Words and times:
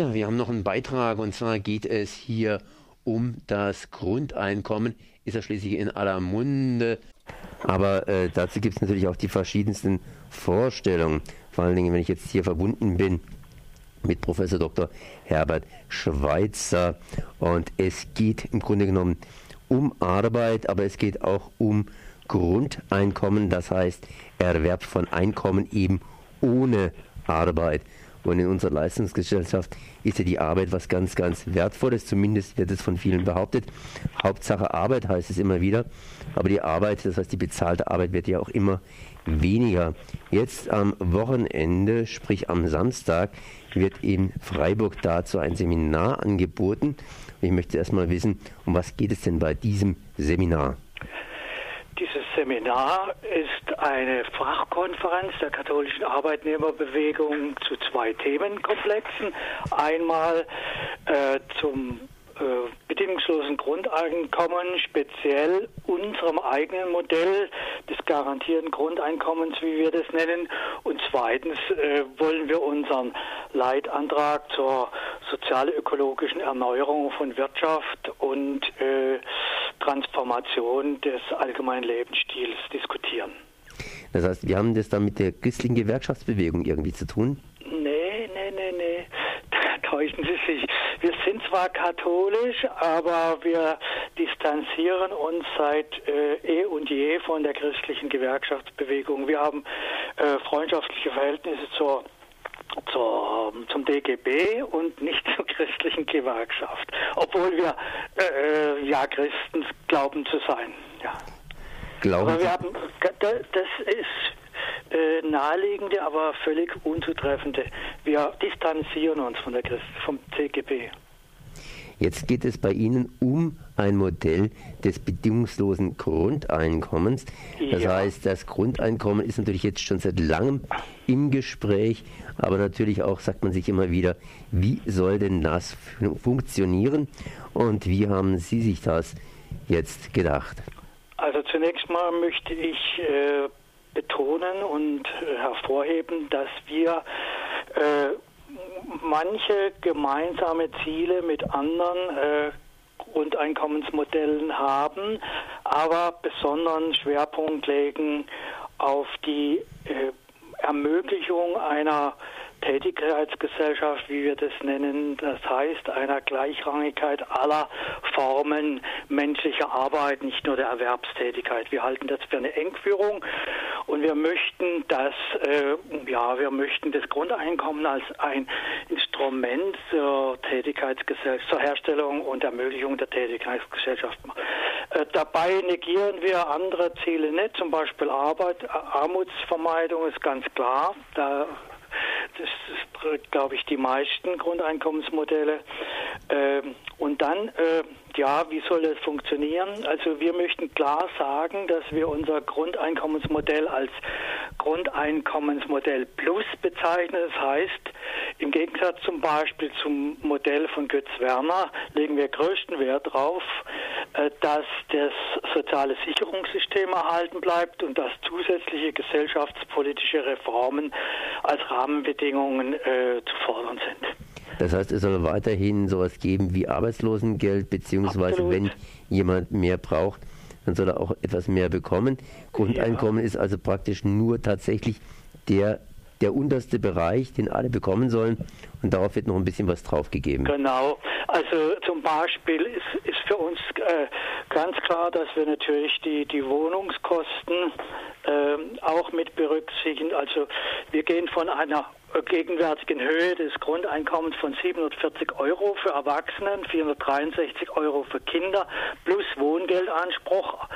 Ja, 0.00 0.14
wir 0.14 0.24
haben 0.24 0.38
noch 0.38 0.48
einen 0.48 0.64
Beitrag 0.64 1.18
und 1.18 1.34
zwar 1.34 1.58
geht 1.58 1.84
es 1.84 2.14
hier 2.14 2.62
um 3.04 3.34
das 3.46 3.90
Grundeinkommen. 3.90 4.94
Ist 5.26 5.34
ja 5.34 5.42
schließlich 5.42 5.74
in 5.74 5.90
aller 5.90 6.20
Munde. 6.20 6.96
Aber 7.64 8.08
äh, 8.08 8.30
dazu 8.32 8.62
gibt 8.62 8.76
es 8.76 8.80
natürlich 8.80 9.08
auch 9.08 9.16
die 9.16 9.28
verschiedensten 9.28 10.00
Vorstellungen. 10.30 11.20
Vor 11.50 11.64
allen 11.64 11.76
Dingen, 11.76 11.92
wenn 11.92 12.00
ich 12.00 12.08
jetzt 12.08 12.30
hier 12.30 12.44
verbunden 12.44 12.96
bin 12.96 13.20
mit 14.02 14.22
Professor 14.22 14.58
Dr. 14.58 14.88
Herbert 15.24 15.64
Schweitzer. 15.90 16.96
Und 17.38 17.70
es 17.76 18.06
geht 18.14 18.46
im 18.54 18.60
Grunde 18.60 18.86
genommen 18.86 19.18
um 19.68 19.94
Arbeit, 20.00 20.70
aber 20.70 20.84
es 20.84 20.96
geht 20.96 21.20
auch 21.20 21.50
um 21.58 21.84
Grundeinkommen, 22.26 23.50
das 23.50 23.70
heißt 23.70 24.06
Erwerb 24.38 24.82
von 24.82 25.08
Einkommen 25.08 25.68
eben 25.70 26.00
ohne 26.40 26.94
Arbeit. 27.26 27.82
Und 28.22 28.38
in 28.38 28.46
unserer 28.46 28.72
Leistungsgesellschaft 28.72 29.76
ist 30.04 30.18
ja 30.18 30.24
die 30.24 30.38
Arbeit 30.38 30.72
was 30.72 30.88
ganz, 30.88 31.14
ganz 31.14 31.44
Wertvolles. 31.46 32.06
Zumindest 32.06 32.58
wird 32.58 32.70
es 32.70 32.82
von 32.82 32.96
vielen 32.96 33.24
behauptet. 33.24 33.64
Hauptsache 34.22 34.74
Arbeit 34.74 35.08
heißt 35.08 35.30
es 35.30 35.38
immer 35.38 35.60
wieder. 35.60 35.86
Aber 36.34 36.48
die 36.48 36.60
Arbeit, 36.60 37.04
das 37.04 37.16
heißt 37.16 37.32
die 37.32 37.36
bezahlte 37.36 37.90
Arbeit, 37.90 38.12
wird 38.12 38.28
ja 38.28 38.38
auch 38.38 38.48
immer 38.48 38.80
weniger. 39.24 39.94
Jetzt 40.30 40.70
am 40.70 40.94
Wochenende, 40.98 42.06
sprich 42.06 42.50
am 42.50 42.66
Samstag, 42.68 43.30
wird 43.74 44.02
in 44.02 44.32
Freiburg 44.40 45.00
dazu 45.02 45.38
ein 45.38 45.56
Seminar 45.56 46.22
angeboten. 46.22 46.96
Ich 47.40 47.50
möchte 47.50 47.78
erstmal 47.78 48.10
wissen, 48.10 48.40
um 48.66 48.74
was 48.74 48.96
geht 48.96 49.12
es 49.12 49.22
denn 49.22 49.38
bei 49.38 49.54
diesem 49.54 49.96
Seminar? 50.18 50.76
Seminar 52.40 53.14
ist 53.22 53.78
eine 53.78 54.24
Fachkonferenz 54.24 55.34
der 55.42 55.50
katholischen 55.50 56.04
Arbeitnehmerbewegung 56.04 57.54
zu 57.68 57.76
zwei 57.90 58.14
Themenkomplexen. 58.14 59.34
Einmal 59.76 60.46
äh, 61.04 61.38
zum 61.60 62.00
äh, 62.36 62.42
bedingungslosen 62.88 63.58
Grundeinkommen, 63.58 64.78
speziell 64.78 65.68
unserem 65.86 66.38
eigenen 66.38 66.92
Modell 66.92 67.50
des 67.90 67.98
garantierten 68.06 68.70
Grundeinkommens, 68.70 69.60
wie 69.60 69.76
wir 69.76 69.90
das 69.90 70.08
nennen. 70.14 70.48
Und 70.82 70.98
zweitens 71.10 71.58
äh, 71.72 72.04
wollen 72.16 72.48
wir 72.48 72.62
unseren 72.62 73.12
Leitantrag 73.52 74.50
zur 74.52 74.88
sozial-ökologischen 75.30 76.40
Erneuerung 76.40 77.10
von 77.12 77.36
Wirtschaft 77.36 78.10
und 78.18 78.62
äh, 78.80 79.09
Transformation 79.80 81.00
des 81.00 81.20
allgemeinen 81.38 81.84
Lebensstils 81.84 82.56
diskutieren. 82.72 83.32
Das 84.12 84.24
heißt, 84.24 84.48
wir 84.48 84.56
haben 84.56 84.74
das 84.74 84.88
dann 84.88 85.04
mit 85.04 85.18
der 85.18 85.32
christlichen 85.32 85.74
Gewerkschaftsbewegung 85.74 86.64
irgendwie 86.64 86.92
zu 86.92 87.06
tun? 87.06 87.40
Nee, 87.60 88.28
nee, 88.34 88.50
nee, 88.50 88.72
nee. 88.76 89.06
Da 89.50 89.88
täuschen 89.88 90.24
Sie 90.24 90.52
sich. 90.52 90.66
Wir 91.00 91.12
sind 91.24 91.42
zwar 91.48 91.68
katholisch, 91.68 92.66
aber 92.78 93.38
wir 93.42 93.78
distanzieren 94.18 95.12
uns 95.12 95.44
seit 95.58 96.08
äh, 96.08 96.34
eh 96.44 96.64
und 96.66 96.88
je 96.88 97.18
von 97.20 97.42
der 97.42 97.52
christlichen 97.54 98.08
Gewerkschaftsbewegung. 98.08 99.26
Wir 99.26 99.40
haben 99.40 99.64
äh, 100.16 100.38
freundschaftliche 100.48 101.10
Verhältnisse 101.10 101.68
zur 101.76 102.04
zur, 103.50 103.68
zum 103.68 103.84
DGB 103.84 104.62
und 104.62 105.00
nicht 105.00 105.22
zur 105.36 105.46
christlichen 105.46 106.06
Gewerkschaft, 106.06 106.90
obwohl 107.16 107.52
wir 107.56 107.74
äh, 108.18 108.88
ja 108.88 109.06
Christen 109.06 109.64
glauben 109.88 110.24
zu 110.26 110.38
sein. 110.46 110.72
Ja. 111.02 111.16
Glauben 112.00 112.30
aber 112.30 112.40
wir 112.40 112.50
haben, 112.50 112.68
das 113.00 113.68
ist 113.86 114.90
äh, 114.90 115.26
naheliegende, 115.26 116.02
aber 116.02 116.32
völlig 116.44 116.72
unzutreffende. 116.84 117.64
Wir 118.04 118.32
distanzieren 118.42 119.20
uns 119.20 119.38
von 119.40 119.52
der 119.52 119.62
Christ, 119.62 119.84
vom 120.04 120.18
DGB. 120.36 120.88
Jetzt 121.98 122.26
geht 122.26 122.46
es 122.46 122.56
bei 122.56 122.70
Ihnen 122.70 123.14
um 123.20 123.58
ein 123.80 123.96
Modell 123.96 124.50
des 124.84 124.98
bedingungslosen 124.98 125.96
Grundeinkommens. 125.96 127.24
Das 127.70 127.82
ja. 127.82 127.94
heißt, 127.94 128.26
das 128.26 128.46
Grundeinkommen 128.46 129.24
ist 129.24 129.38
natürlich 129.38 129.62
jetzt 129.62 129.80
schon 129.80 129.98
seit 129.98 130.20
langem 130.20 130.60
im 131.06 131.30
Gespräch, 131.30 132.04
aber 132.38 132.58
natürlich 132.58 133.02
auch 133.02 133.20
sagt 133.20 133.42
man 133.42 133.52
sich 133.52 133.68
immer 133.68 133.90
wieder, 133.90 134.16
wie 134.52 134.80
soll 134.86 135.18
denn 135.18 135.40
das 135.40 135.76
funktionieren 136.22 137.08
und 137.54 137.86
wie 137.86 138.08
haben 138.08 138.38
Sie 138.38 138.60
sich 138.60 138.82
das 138.82 139.14
jetzt 139.68 140.12
gedacht? 140.12 140.58
Also 141.16 141.42
zunächst 141.42 141.88
mal 141.90 142.12
möchte 142.12 142.54
ich 142.54 142.98
äh, 142.98 143.48
betonen 143.94 144.62
und 144.62 145.08
hervorheben, 145.38 146.28
dass 146.30 146.48
wir 146.66 147.02
äh, 147.74 148.14
manche 149.02 149.72
gemeinsame 149.80 150.68
Ziele 150.82 151.22
mit 151.22 151.42
anderen 151.50 152.16
äh, 152.16 152.50
Grundeinkommensmodellen 153.12 154.56
haben, 154.56 155.20
aber 155.64 156.14
besonderen 156.22 156.94
Schwerpunkt 156.94 157.66
legen 157.66 158.26
auf 158.78 159.06
die 159.24 159.60
äh, 159.84 160.12
Ermöglichung 160.62 161.56
einer 161.56 162.14
Tätigkeitsgesellschaft, 162.60 164.08
wie 164.08 164.24
wir 164.24 164.36
das 164.36 164.52
nennen, 164.62 165.16
das 165.16 165.38
heißt 165.48 165.88
einer 165.88 166.20
Gleichrangigkeit 166.20 167.24
aller 167.30 167.68
Formen 168.14 168.82
menschlicher 169.08 169.70
Arbeit, 169.72 170.22
nicht 170.22 170.46
nur 170.46 170.56
der 170.56 170.66
Erwerbstätigkeit. 170.66 171.72
Wir 171.72 171.82
halten 171.82 172.06
das 172.06 172.20
für 172.28 172.36
eine 172.36 172.52
Engführung 172.54 173.24
und 173.86 174.02
wir 174.02 174.14
möchten 174.14 174.84
das, 174.88 175.14
äh, 175.42 176.10
ja, 176.10 176.38
wir 176.38 176.50
möchten 176.50 176.92
das 176.92 177.08
Grundeinkommen 177.08 177.86
als 177.86 178.04
ein 178.18 178.46
Instrument 179.20 179.76
zur 179.90 180.40
Tätigkeitsgesellschaft, 180.42 181.50
zur 181.50 181.60
Herstellung 181.60 182.22
und 182.22 182.42
Ermöglichung 182.42 182.96
der 182.96 183.08
Tätigkeitsgesellschaft. 183.10 184.18
Äh, 184.90 185.04
dabei 185.12 185.60
negieren 185.66 186.22
wir 186.22 186.48
andere 186.48 186.92
Ziele 187.04 187.30
nicht, 187.30 187.56
zum 187.56 187.70
Beispiel 187.70 188.08
Arbeit, 188.08 188.56
Armutsvermeidung 188.70 190.08
ist 190.08 190.20
ganz 190.22 190.44
klar. 190.54 190.94
Da 191.14 191.46
das 192.38 192.48
ist, 192.48 193.30
glaube 193.30 193.56
ich, 193.56 193.64
die 193.66 193.76
meisten 193.76 194.38
Grundeinkommensmodelle. 194.38 195.60
Ähm, 196.28 196.74
und 196.98 197.20
dann, 197.20 197.48
äh, 197.48 197.82
ja, 198.16 198.44
wie 198.50 198.62
soll 198.68 198.82
das 198.82 198.98
funktionieren? 198.98 199.84
Also 199.86 200.20
wir 200.20 200.32
möchten 200.32 200.72
klar 200.74 201.08
sagen, 201.18 201.66
dass 201.66 201.84
wir 201.90 202.08
unser 202.08 202.40
Grundeinkommensmodell 202.40 203.66
als 203.68 203.90
Grundeinkommensmodell 204.58 206.06
Plus 206.06 206.44
bezeichnen. 206.62 207.20
Das 207.28 207.42
heißt, 207.42 207.90
im 208.40 208.50
Gegensatz 208.50 208.96
zum 209.04 209.20
Beispiel 209.20 209.70
zum 209.82 210.16
Modell 210.22 210.66
von 210.68 210.88
Götz 210.88 211.08
Werner 211.18 211.70
legen 211.94 212.16
wir 212.16 212.28
größten 212.28 212.78
Wert 212.78 213.06
darauf, 213.06 213.42
äh, 214.14 214.30
dass 214.40 214.64
das 214.88 215.12
soziale 215.54 215.94
Sicherungssystem 216.06 216.88
erhalten 216.88 217.40
bleibt 217.40 217.82
und 217.82 217.98
dass 217.98 218.10
zusätzliche 218.26 218.92
gesellschaftspolitische 218.92 220.24
Reformen 220.24 220.92
als 221.42 221.60
Rahmenbedingungen 221.70 222.74
äh, 222.74 223.22
zu 223.24 223.34
fordern 223.44 223.78
sind. 223.86 224.16
Das 224.58 224.72
heißt, 224.72 224.92
es 224.92 225.02
soll 225.02 225.22
weiterhin 225.22 225.88
sowas 225.88 226.18
geben 226.18 226.54
wie 226.54 226.66
Arbeitslosengeld, 226.66 227.70
beziehungsweise 227.70 228.42
Absolut. 228.42 228.52
wenn 228.52 228.70
jemand 229.08 229.50
mehr 229.52 229.76
braucht, 229.76 230.20
dann 230.64 230.74
soll 230.74 230.88
er 230.88 231.00
auch 231.00 231.12
etwas 231.22 231.48
mehr 231.48 231.68
bekommen. 231.68 232.18
Grundeinkommen 232.52 233.20
ja. 233.20 233.26
ist 233.26 233.36
also 233.36 233.58
praktisch 233.58 234.04
nur 234.04 234.42
tatsächlich 234.42 235.00
der 235.48 235.80
der 236.20 236.34
unterste 236.34 236.78
Bereich, 236.78 237.32
den 237.32 237.50
alle 237.50 237.70
bekommen 237.70 238.10
sollen. 238.10 238.36
Und 238.82 238.92
darauf 238.92 239.16
wird 239.16 239.26
noch 239.26 239.36
ein 239.36 239.44
bisschen 239.44 239.68
was 239.68 239.82
draufgegeben. 239.82 240.44
Genau. 240.44 240.98
Also 241.28 241.74
zum 241.86 242.02
Beispiel 242.02 242.62
ist, 242.62 243.06
ist 243.06 243.18
für 243.26 243.36
uns 243.36 243.58
äh, 243.76 244.06
ganz 244.48 244.76
klar, 244.78 245.10
dass 245.10 245.28
wir 245.34 245.46
natürlich 245.46 245.92
die, 246.04 246.26
die 246.26 246.44
Wohnungskosten 246.44 247.72
äh, 248.24 248.82
auch 248.82 249.12
mit 249.12 249.34
berücksichtigen. 249.36 250.12
Also 250.14 250.46
wir 250.90 251.02
gehen 251.02 251.28
von 251.28 251.48
einer 251.48 251.86
gegenwärtigen 252.26 253.00
Höhe 253.00 253.34
des 253.36 253.52
Grundeinkommens 253.60 254.34
von 254.36 254.56
740 254.60 255.38
Euro 255.38 255.76
für 255.82 255.90
Erwachsenen, 255.90 256.64
463 256.64 257.70
Euro 257.76 258.04
für 258.10 258.20
Kinder 258.20 258.66
plus 259.04 259.24
Wohngeldanspruch 259.36 260.66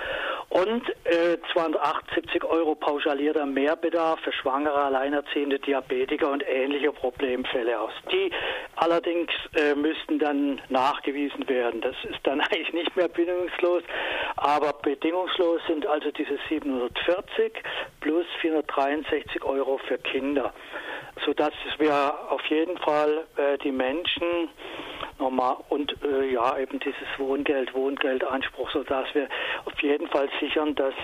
und 0.54 0.88
äh, 1.02 1.36
278 1.52 2.44
Euro 2.44 2.76
pauschalierter 2.76 3.44
Mehrbedarf 3.44 4.20
für 4.20 4.32
Schwangere, 4.32 4.84
Alleinerziehende, 4.84 5.58
Diabetiker 5.58 6.30
und 6.30 6.44
ähnliche 6.48 6.92
Problemfälle 6.92 7.80
aus. 7.80 7.90
Die 8.12 8.30
allerdings 8.76 9.30
äh, 9.56 9.74
müssten 9.74 10.20
dann 10.20 10.60
nachgewiesen 10.68 11.48
werden. 11.48 11.80
Das 11.80 11.96
ist 12.04 12.20
dann 12.22 12.40
eigentlich 12.52 12.72
nicht 12.72 12.94
mehr 12.94 13.08
bedingungslos, 13.08 13.82
aber 14.36 14.74
bedingungslos 14.74 15.60
sind 15.66 15.88
also 15.88 16.12
diese 16.12 16.38
740 16.48 17.52
plus 18.00 18.26
463 18.40 19.42
Euro 19.42 19.78
für 19.88 19.98
Kinder 19.98 20.52
sodass 21.24 21.52
wir 21.78 22.14
auf 22.28 22.44
jeden 22.46 22.76
Fall 22.78 23.24
äh, 23.36 23.56
die 23.58 23.70
Menschen 23.70 24.48
nochmal 25.24 25.56
und 25.68 25.94
äh, 26.04 26.32
ja 26.32 26.58
eben 26.58 26.78
dieses 26.80 27.08
Wohngeld, 27.18 27.74
Wohngeldanspruch, 27.74 28.70
sodass 28.70 29.06
wir 29.14 29.28
auf 29.64 29.80
jeden 29.80 30.06
Fall 30.08 30.28
sichern, 30.40 30.74
dass, 30.74 30.94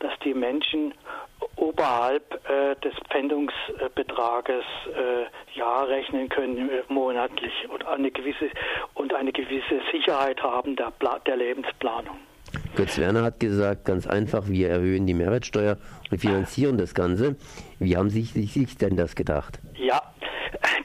dass 0.00 0.12
die 0.24 0.34
Menschen 0.34 0.94
oberhalb 1.56 2.40
äh, 2.48 2.76
des 2.76 2.94
Pfändungsbetrages 3.10 4.64
äh, 4.88 5.58
ja 5.58 5.82
rechnen 5.84 6.28
können 6.28 6.70
äh, 6.70 6.82
monatlich 6.88 7.52
und 7.68 7.84
eine 7.86 8.10
gewisse 8.10 8.50
und 8.94 9.12
eine 9.14 9.32
gewisse 9.32 9.80
Sicherheit 9.92 10.42
haben 10.42 10.76
der, 10.76 10.92
der 11.26 11.36
Lebensplanung. 11.36 12.18
Götz 12.76 12.98
Werner 12.98 13.22
hat 13.22 13.40
gesagt, 13.40 13.84
ganz 13.84 14.06
einfach, 14.06 14.48
wir 14.48 14.68
erhöhen 14.68 15.06
die 15.06 15.14
Mehrwertsteuer 15.14 15.76
und 16.10 16.20
finanzieren 16.20 16.78
das 16.78 16.94
Ganze. 16.94 17.36
Wie 17.80 17.96
haben 17.96 18.10
Sie 18.10 18.22
sich 18.22 18.76
denn 18.76 18.96
das 18.96 19.16
gedacht? 19.16 19.58
Ja, 19.76 20.00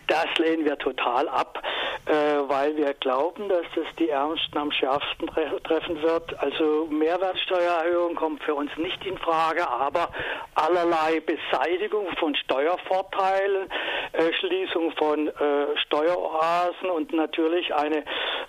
das 0.07 0.25
lehnen 0.39 0.65
wir 0.65 0.77
total 0.77 1.27
ab, 1.29 1.61
weil 2.09 2.75
wir 2.75 2.93
glauben, 2.95 3.49
dass 3.49 3.65
das 3.75 3.85
die 3.99 4.09
Ärmsten 4.09 4.57
am 4.57 4.71
schärfsten 4.71 5.27
treffen 5.63 6.01
wird. 6.01 6.37
Also 6.39 6.87
Mehrwertsteuererhöhung 6.89 8.15
kommt 8.15 8.43
für 8.43 8.55
uns 8.55 8.71
nicht 8.77 9.05
in 9.05 9.17
Frage, 9.17 9.67
aber 9.69 10.09
allerlei 10.55 11.19
Beseitigung 11.19 12.07
von 12.17 12.35
Steuervorteilen, 12.35 13.69
äh, 14.13 14.33
Schließung 14.39 14.91
von 14.93 15.27
äh, 15.27 15.77
Steueroasen 15.85 16.89
und 16.89 17.13
natürlich 17.13 17.73
eine 17.73 18.03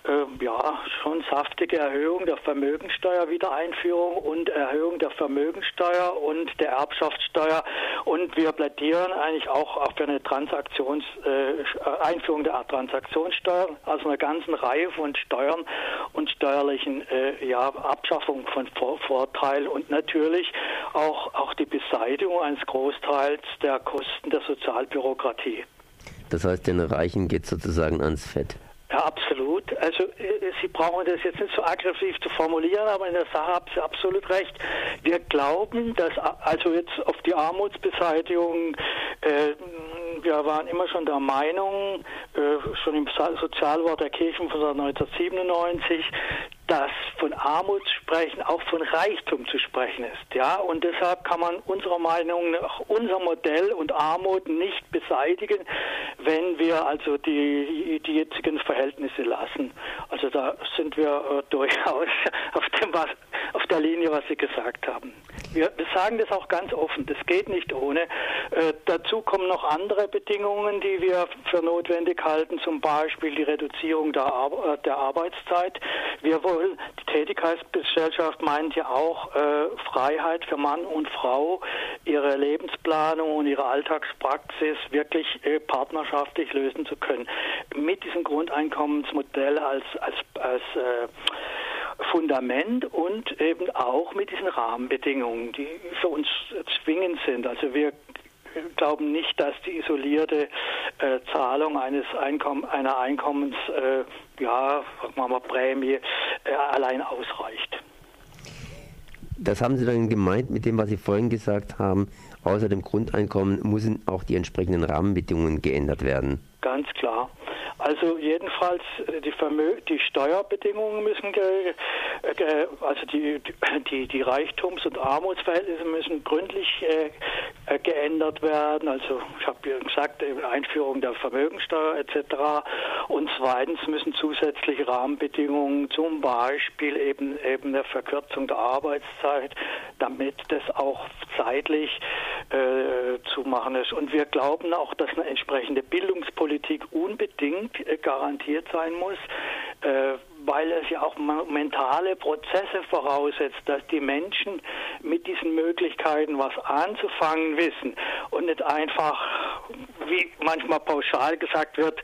äh, 0.04 0.44
ja 0.44 0.78
schon 1.02 1.24
saftige 1.30 1.78
Erhöhung 1.78 2.26
der 2.26 2.36
Vermögensteuer, 2.38 3.28
Wiedereinführung 3.28 4.16
und 4.16 4.48
Erhöhung 4.48 4.98
der 4.98 5.10
Vermögensteuer 5.10 6.20
und 6.22 6.50
der 6.60 6.70
Erbschaftssteuer. 6.70 7.62
Und 8.04 8.36
wir 8.36 8.52
plädieren 8.52 9.12
eigentlich 9.12 9.48
auch 9.48 9.76
auf 9.76 10.00
eine 10.00 10.22
Transaktions 10.22 11.04
äh, 11.24 11.64
Einführung 12.02 12.44
der 12.44 12.66
Transaktionssteuer, 12.68 13.68
also 13.84 14.08
einer 14.08 14.16
ganzen 14.16 14.54
Reihe 14.54 14.90
von 14.92 15.14
Steuern 15.16 15.64
und 16.12 16.30
steuerlichen 16.30 17.06
äh, 17.08 17.44
ja, 17.46 17.68
Abschaffung 17.68 18.46
von 18.52 18.66
Vor 18.78 18.98
Vorteilen 19.06 19.68
und 19.68 19.90
natürlich 19.90 20.50
auch, 20.92 21.34
auch 21.34 21.54
die 21.54 21.66
Beseitigung 21.66 22.40
eines 22.40 22.60
Großteils 22.66 23.42
der 23.62 23.78
Kosten 23.80 24.30
der 24.30 24.40
Sozialbürokratie. 24.46 25.64
Das 26.30 26.44
heißt, 26.44 26.66
den 26.66 26.80
Reichen 26.80 27.28
geht 27.28 27.46
sozusagen 27.46 28.00
ans 28.00 28.26
Fett. 28.26 28.56
Ja, 28.90 29.04
absolut. 29.04 29.76
Also 29.78 30.04
äh, 30.04 30.52
Sie 30.60 30.68
brauchen 30.68 31.06
das 31.06 31.22
jetzt 31.22 31.38
nicht 31.38 31.54
so 31.54 31.62
aggressiv 31.62 32.18
zu 32.20 32.28
formulieren, 32.30 32.88
aber 32.88 33.06
in 33.06 33.14
der 33.14 33.26
Sache 33.32 33.54
haben 33.54 33.66
Sie 33.72 33.80
absolut 33.80 34.28
recht. 34.30 34.52
Wir 35.02 35.18
glauben, 35.20 35.94
dass 35.94 36.16
also 36.18 36.72
jetzt 36.72 37.06
auf 37.06 37.16
die 37.22 37.34
Armutsbeseitigung 37.34 38.76
äh, 39.20 39.54
wir 40.22 40.44
waren 40.44 40.66
immer 40.66 40.88
schon 40.88 41.06
der 41.06 41.20
Meinung, 41.20 42.04
äh, 42.34 42.76
schon 42.84 42.94
im 42.94 43.08
Sozialwort 43.40 44.00
der 44.00 44.10
Kirchen 44.10 44.48
von 44.50 44.60
1997, 44.60 46.04
dass 46.70 46.90
von 47.18 47.32
Armut 47.32 47.82
sprechen 47.88 48.42
auch 48.42 48.62
von 48.70 48.80
Reichtum 48.80 49.44
zu 49.48 49.58
sprechen 49.58 50.04
ist. 50.04 50.34
Ja, 50.34 50.54
und 50.56 50.84
deshalb 50.84 51.24
kann 51.24 51.40
man 51.40 51.56
unserer 51.66 51.98
Meinung 51.98 52.52
nach 52.52 52.78
unser 52.86 53.18
Modell 53.18 53.72
und 53.72 53.92
Armut 53.92 54.48
nicht 54.48 54.88
beseitigen, 54.92 55.58
wenn 56.18 56.58
wir 56.60 56.86
also 56.86 57.16
die, 57.18 58.00
die 58.06 58.12
jetzigen 58.12 58.60
Verhältnisse 58.60 59.22
lassen. 59.22 59.72
Also 60.10 60.30
da 60.30 60.56
sind 60.76 60.96
wir 60.96 61.08
äh, 61.08 61.42
durchaus 61.50 62.06
auf, 62.54 62.64
dem, 62.80 62.94
was, 62.94 63.08
was 64.10 64.24
Sie 64.28 64.36
gesagt 64.36 64.86
haben. 64.86 65.12
Wir, 65.52 65.70
sagen 65.94 66.18
das 66.18 66.30
auch 66.30 66.48
ganz 66.48 66.72
offen, 66.72 67.06
das 67.06 67.16
geht 67.26 67.48
nicht 67.48 67.72
ohne. 67.72 68.02
Äh, 68.02 68.72
dazu 68.86 69.20
kommen 69.22 69.48
noch 69.48 69.64
andere 69.64 70.06
Bedingungen, 70.08 70.80
die 70.80 71.00
wir 71.00 71.26
für 71.50 71.62
notwendig 71.62 72.22
halten, 72.22 72.60
zum 72.60 72.80
Beispiel 72.80 73.34
die 73.34 73.42
Reduzierung 73.42 74.12
der, 74.12 74.26
Ar 74.26 74.76
der 74.84 74.96
Arbeitszeit. 74.96 75.80
Wir 76.22 76.42
wollen, 76.44 76.78
die 77.00 77.12
Tätigkeitsgesellschaft 77.12 78.42
meint 78.42 78.74
ja 78.76 78.88
auch 78.88 79.34
äh, 79.34 79.68
Freiheit 79.90 80.44
für 80.44 80.56
Mann 80.56 80.80
und 80.80 81.08
Frau, 81.08 81.60
ihre 82.04 82.36
Lebensplanung 82.36 83.36
und 83.36 83.46
ihre 83.46 83.64
Alltagspraxis 83.64 84.76
wirklich 84.90 85.26
äh, 85.44 85.58
partnerschaftlich 85.60 86.52
lösen 86.52 86.86
zu 86.86 86.96
können. 86.96 87.28
Mit 87.74 88.04
diesem 88.04 88.22
Grundeinkommensmodell 88.24 89.58
als, 89.58 89.84
als, 90.00 90.14
als 90.40 90.62
äh, 90.76 91.08
Fundament 92.10 92.84
und 92.86 93.40
eben 93.40 93.70
auch 93.70 94.14
mit 94.14 94.30
diesen 94.30 94.48
Rahmenbedingungen, 94.48 95.52
die 95.52 95.68
für 96.00 96.08
uns 96.08 96.26
zwingend 96.82 97.18
sind. 97.26 97.46
Also 97.46 97.72
wir 97.74 97.92
glauben 98.76 99.12
nicht, 99.12 99.38
dass 99.38 99.54
die 99.66 99.78
isolierte 99.78 100.48
äh, 100.98 101.20
Zahlung 101.32 101.78
eines 101.78 102.04
Einkomm 102.18 102.64
einer 102.64 102.98
Einkommens, 102.98 103.54
äh, 103.68 104.42
ja, 104.42 104.82
sagen 105.02 105.14
wir 105.14 105.28
mal 105.28 105.40
Prämie, 105.40 105.98
äh, 106.44 106.54
allein 106.72 107.02
ausreicht. 107.02 107.82
Das 109.38 109.62
haben 109.62 109.76
Sie 109.76 109.86
dann 109.86 110.08
gemeint 110.08 110.50
mit 110.50 110.66
dem, 110.66 110.76
was 110.76 110.90
Sie 110.90 110.98
vorhin 110.98 111.30
gesagt 111.30 111.78
haben. 111.78 112.08
Außer 112.44 112.68
dem 112.68 112.82
Grundeinkommen 112.82 113.60
müssen 113.62 114.02
auch 114.06 114.24
die 114.24 114.36
entsprechenden 114.36 114.84
Rahmenbedingungen 114.84 115.62
geändert 115.62 116.02
werden. 116.02 116.40
Ganz 116.60 116.86
klar. 116.94 117.30
Also 117.78 118.18
jedenfalls 118.18 118.82
äh, 119.06 119.20
die, 119.22 119.32
Vermö 119.32 119.80
die 119.88 119.98
Steuerbedingungen 119.98 121.02
müssen, 121.02 121.32
ge 121.32 121.74
also 122.80 123.06
die, 123.06 123.40
die, 123.90 124.06
die 124.06 124.20
Reichtums- 124.20 124.84
und 124.84 124.98
Armutsverhältnisse 124.98 125.84
müssen 125.84 126.22
gründlich 126.22 126.68
äh, 126.82 127.10
äh 127.66 127.78
geändert 127.78 128.42
werden. 128.42 128.88
Also 128.88 129.22
ich 129.40 129.46
habe 129.46 129.70
ja 129.70 129.78
gesagt, 129.78 130.22
Einführung 130.52 131.00
der 131.00 131.14
Vermögensteuer 131.14 131.96
etc. 131.96 132.34
Und 133.08 133.30
zweitens 133.38 133.86
müssen 133.86 134.12
zusätzliche 134.14 134.86
Rahmenbedingungen, 134.86 135.90
zum 135.90 136.20
Beispiel 136.20 136.96
eben 136.98 137.38
eben 137.42 137.72
der 137.72 137.84
Verkürzung 137.84 138.46
der 138.46 138.58
Arbeitszeit, 138.58 139.54
damit 139.98 140.34
das 140.48 140.62
auch 140.74 141.06
zeitlich 141.36 141.90
äh, 142.50 143.18
zu 143.34 143.42
machen 143.42 143.76
ist. 143.76 143.92
Und 143.92 144.12
wir 144.12 144.24
glauben 144.24 144.72
auch, 144.74 144.94
dass 144.94 145.08
eine 145.10 145.26
entsprechende 145.26 145.82
Bildungspolitik 145.82 146.82
unbedingt 146.90 147.78
äh, 147.86 147.96
garantiert 147.96 148.66
sein 148.72 148.92
muss, 148.94 149.18
äh, 149.82 150.18
weil 150.44 150.72
es 150.72 150.88
ja 150.90 151.02
auch 151.02 151.16
mentale 151.16 152.16
Prozesse 152.16 152.82
voraussetzt, 152.88 153.60
dass 153.66 153.86
die 153.88 154.00
Menschen 154.00 154.62
mit 155.02 155.26
diesen 155.26 155.54
Möglichkeiten 155.54 156.38
was 156.38 156.56
anzufangen 156.64 157.56
wissen 157.56 157.94
und 158.30 158.46
nicht 158.46 158.62
einfach, 158.62 159.60
wie 160.06 160.30
manchmal 160.42 160.80
pauschal 160.80 161.36
gesagt 161.36 161.76
wird, 161.76 162.00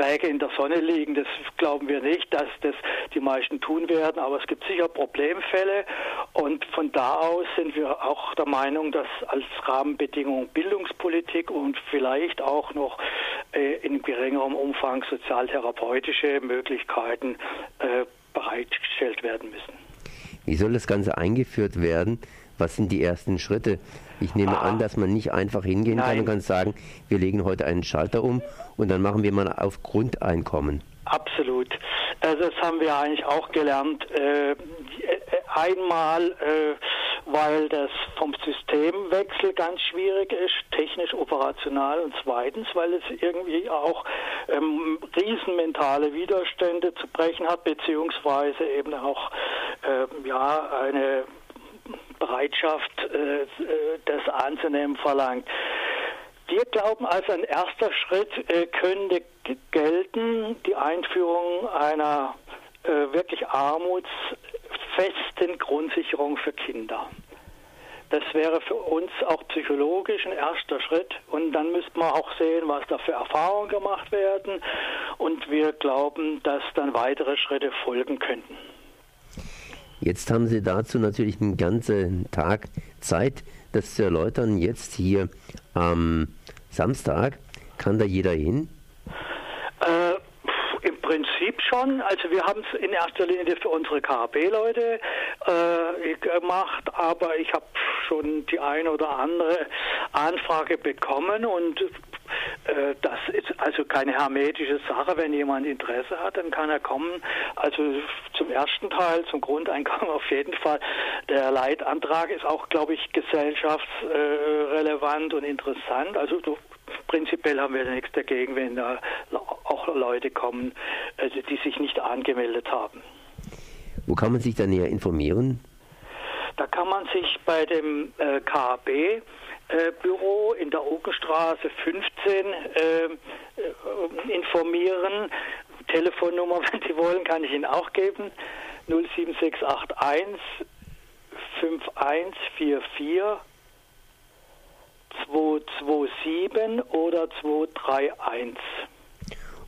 träge 0.00 0.28
in 0.28 0.38
der 0.38 0.50
Sonne 0.56 0.76
liegen. 0.76 1.14
Das 1.14 1.26
glauben 1.58 1.88
wir 1.88 2.00
nicht, 2.00 2.32
dass 2.32 2.48
das 2.62 2.74
die 3.14 3.20
meisten 3.20 3.60
tun 3.60 3.88
werden, 3.88 4.18
aber 4.18 4.40
es 4.40 4.46
gibt 4.46 4.64
sicher 4.66 4.88
Problemfälle 4.88 5.84
und 6.32 6.64
von 6.74 6.90
da 6.92 7.14
aus 7.14 7.46
sind 7.56 7.74
wir 7.74 8.02
auch 8.02 8.34
der 8.34 8.46
Meinung, 8.46 8.92
dass 8.92 9.06
als 9.28 9.44
Rahmenbedingung 9.64 10.48
Bildungspolitik 10.48 11.50
und 11.50 11.76
vielleicht 11.90 12.40
auch 12.40 12.74
noch 12.74 12.98
äh, 13.52 13.76
in 13.82 14.02
geringerem 14.02 14.54
Umfang 14.54 15.04
sozialtherapeutische 15.10 16.40
Möglichkeiten 16.40 17.36
äh, 17.78 18.04
bereitgestellt 18.32 19.22
werden 19.22 19.50
müssen. 19.50 19.72
Wie 20.46 20.54
soll 20.54 20.72
das 20.72 20.86
Ganze 20.86 21.18
eingeführt 21.18 21.80
werden? 21.80 22.20
Was 22.60 22.76
sind 22.76 22.92
die 22.92 23.02
ersten 23.02 23.38
Schritte? 23.38 23.78
Ich 24.20 24.34
nehme 24.34 24.58
ah. 24.58 24.68
an, 24.68 24.78
dass 24.78 24.96
man 24.96 25.12
nicht 25.12 25.32
einfach 25.32 25.64
hingehen 25.64 25.96
Nein. 25.96 26.08
kann 26.08 26.18
und 26.20 26.24
kann 26.26 26.40
sagen, 26.40 26.74
wir 27.08 27.18
legen 27.18 27.44
heute 27.44 27.64
einen 27.64 27.82
Schalter 27.82 28.22
um 28.22 28.42
und 28.76 28.88
dann 28.88 29.02
machen 29.02 29.22
wir 29.22 29.32
mal 29.32 29.52
auf 29.52 29.82
Grundeinkommen. 29.82 30.82
Absolut. 31.06 31.68
Also 32.20 32.50
das 32.50 32.54
haben 32.62 32.80
wir 32.80 32.94
eigentlich 32.94 33.24
auch 33.24 33.50
gelernt. 33.50 34.08
Äh, 34.10 34.54
einmal, 35.54 36.30
äh, 36.40 36.74
weil 37.26 37.68
das 37.68 37.90
vom 38.18 38.34
Systemwechsel 38.44 39.52
ganz 39.54 39.80
schwierig 39.82 40.32
ist, 40.32 40.54
technisch 40.72 41.14
operational 41.14 42.00
und 42.00 42.14
zweitens, 42.22 42.66
weil 42.74 42.94
es 42.94 43.02
irgendwie 43.20 43.68
auch 43.68 44.04
ähm, 44.48 44.98
riesenmentale 45.16 46.12
Widerstände 46.12 46.94
zu 46.94 47.06
brechen 47.08 47.46
hat, 47.46 47.64
beziehungsweise 47.64 48.64
eben 48.64 48.94
auch 48.94 49.30
äh, 49.82 50.28
ja 50.28 50.68
eine 50.82 51.24
Bereitschaft, 52.30 52.92
äh, 53.12 53.42
äh, 53.42 53.46
das 54.04 54.28
anzunehmen, 54.28 54.96
verlangt. 54.96 55.48
Wir 56.48 56.64
glauben, 56.66 57.06
als 57.06 57.28
ein 57.28 57.44
erster 57.44 57.92
Schritt 57.92 58.30
äh, 58.50 58.66
könnte 58.66 59.22
gelten 59.72 60.62
die 60.64 60.76
Einführung 60.76 61.68
einer 61.68 62.34
wirklich 62.84 63.48
armutsfesten 63.48 65.58
Grundsicherung 65.58 66.36
für 66.36 66.52
Kinder. 66.52 67.08
Das 68.10 68.22
wäre 68.32 68.60
für 68.60 68.74
uns 68.74 69.10
auch 69.26 69.42
psychologisch 69.48 70.24
ein 70.24 70.32
erster 70.32 70.80
Schritt. 70.80 71.12
Und 71.30 71.52
dann 71.52 71.72
müsste 71.72 71.98
man 71.98 72.12
auch 72.12 72.30
sehen, 72.38 72.68
was 72.68 72.86
da 72.88 72.98
für 72.98 73.12
Erfahrungen 73.12 73.70
gemacht 73.70 74.12
werden. 74.12 74.62
Und 75.18 75.50
wir 75.50 75.72
glauben, 75.72 76.40
dass 76.44 76.62
dann 76.74 76.94
weitere 76.94 77.36
Schritte 77.36 77.72
folgen 77.84 78.20
könnten. 78.20 78.56
Jetzt 80.00 80.30
haben 80.30 80.46
Sie 80.46 80.62
dazu 80.62 80.98
natürlich 80.98 81.40
einen 81.40 81.58
ganzen 81.58 82.30
Tag 82.30 82.68
Zeit, 83.00 83.44
das 83.72 83.94
zu 83.96 84.04
erläutern. 84.04 84.56
Jetzt 84.56 84.94
hier 84.94 85.28
am 85.74 86.28
Samstag, 86.70 87.38
kann 87.76 87.98
da 87.98 88.06
jeder 88.06 88.30
hin? 88.30 88.70
Äh, 89.80 90.88
Im 90.88 90.96
Prinzip 91.02 91.60
schon. 91.68 92.00
Also 92.00 92.30
wir 92.30 92.42
haben 92.42 92.62
es 92.72 92.80
in 92.80 92.92
erster 92.92 93.26
Linie 93.26 93.56
für 93.56 93.68
unsere 93.68 94.00
KHB-Leute 94.00 95.00
äh, 95.46 96.14
gemacht, 96.14 96.84
aber 96.94 97.36
ich 97.38 97.52
habe 97.52 97.66
schon 98.08 98.46
die 98.46 98.58
eine 98.58 98.90
oder 98.90 99.18
andere 99.18 99.66
Anfrage 100.12 100.78
bekommen 100.78 101.44
und 101.44 101.80
äh, 101.80 101.88
das 103.02 103.18
ist 103.32 103.52
also 103.58 103.84
keine 103.84 104.12
hermetische 104.12 104.80
Sache. 104.88 105.16
Wenn 105.16 105.32
jemand 105.32 105.66
Interesse 105.66 106.18
hat, 106.18 106.36
dann 106.36 106.50
kann 106.50 106.68
er 106.70 106.80
kommen. 106.80 107.22
Also 107.56 107.94
zum 108.34 108.50
ersten 108.50 108.90
Teil, 108.90 109.24
zum 109.30 109.40
Grundeinkommen 109.40 110.10
auf 110.10 110.28
jeden 110.30 110.52
Fall. 110.54 110.78
Der 111.28 111.50
Leitantrag 111.50 112.30
ist 112.30 112.44
auch, 112.44 112.68
glaube 112.68 112.94
ich, 112.94 113.12
gesellschaftsrelevant 113.12 115.34
und 115.34 115.42
interessant. 115.44 116.16
Also 116.16 116.40
prinzipiell 117.06 117.60
haben 117.60 117.74
wir 117.74 117.84
nichts 117.84 118.10
dagegen, 118.12 118.56
wenn 118.56 118.74
da 118.76 118.98
auch 119.64 119.94
Leute 119.94 120.30
kommen, 120.30 120.72
also 121.16 121.36
die 121.48 121.58
sich 121.64 121.78
nicht 121.78 121.98
angemeldet 122.00 122.70
haben. 122.70 123.02
Wo 124.06 124.14
kann 124.14 124.32
man 124.32 124.40
sich 124.40 124.54
dann 124.54 124.70
näher 124.70 124.88
informieren? 124.88 125.60
Da 126.56 126.66
kann 126.66 126.88
man 126.88 127.06
sich 127.12 127.38
bei 127.46 127.64
dem 127.64 128.12
äh, 128.18 128.40
KAB 128.40 128.88
äh, 128.88 129.22
Büro 130.02 130.52
in 130.54 130.70
der 130.70 130.84
Ogenstraße 130.84 131.70
15 131.84 132.46
äh, 132.46 133.04
äh, 133.04 133.10
informieren. 134.28 135.30
Telefonnummer, 135.88 136.60
wenn 136.72 136.82
Sie 136.82 136.96
wollen, 136.96 137.24
kann 137.24 137.44
ich 137.44 137.52
Ihnen 137.52 137.64
auch 137.64 137.92
geben. 137.92 138.30
07681 138.88 140.40
5144 141.60 143.40
227 145.26 146.84
oder 146.92 147.28
231. 147.40 148.56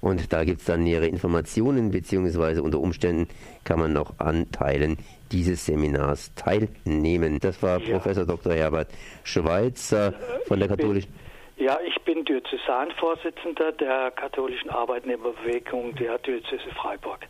Und 0.02 0.32
da 0.32 0.42
gibt 0.42 0.58
es 0.58 0.66
dann 0.66 0.82
nähere 0.82 1.06
Informationen, 1.06 1.92
beziehungsweise 1.92 2.64
unter 2.64 2.80
Umständen 2.80 3.28
kann 3.62 3.78
man 3.78 3.92
noch 3.92 4.18
an 4.18 4.50
Teilen 4.50 4.98
dieses 5.30 5.64
Seminars 5.64 6.34
teilnehmen. 6.34 7.38
Das 7.40 7.62
war 7.62 7.80
ja. 7.80 7.92
Professor 7.92 8.26
Dr. 8.26 8.52
Herbert 8.52 8.88
Schweitzer 9.22 10.12
von 10.46 10.58
der 10.58 10.68
katholischen. 10.68 11.14
Ja, 11.56 11.78
ich 11.86 12.02
bin 12.02 12.24
Diözesanvorsitzender 12.24 13.70
der 13.70 14.10
katholischen 14.10 14.70
Arbeitnehmerbewegung 14.70 15.94
der 15.94 16.18
Diözese 16.18 16.70
Freiburg. 16.74 17.20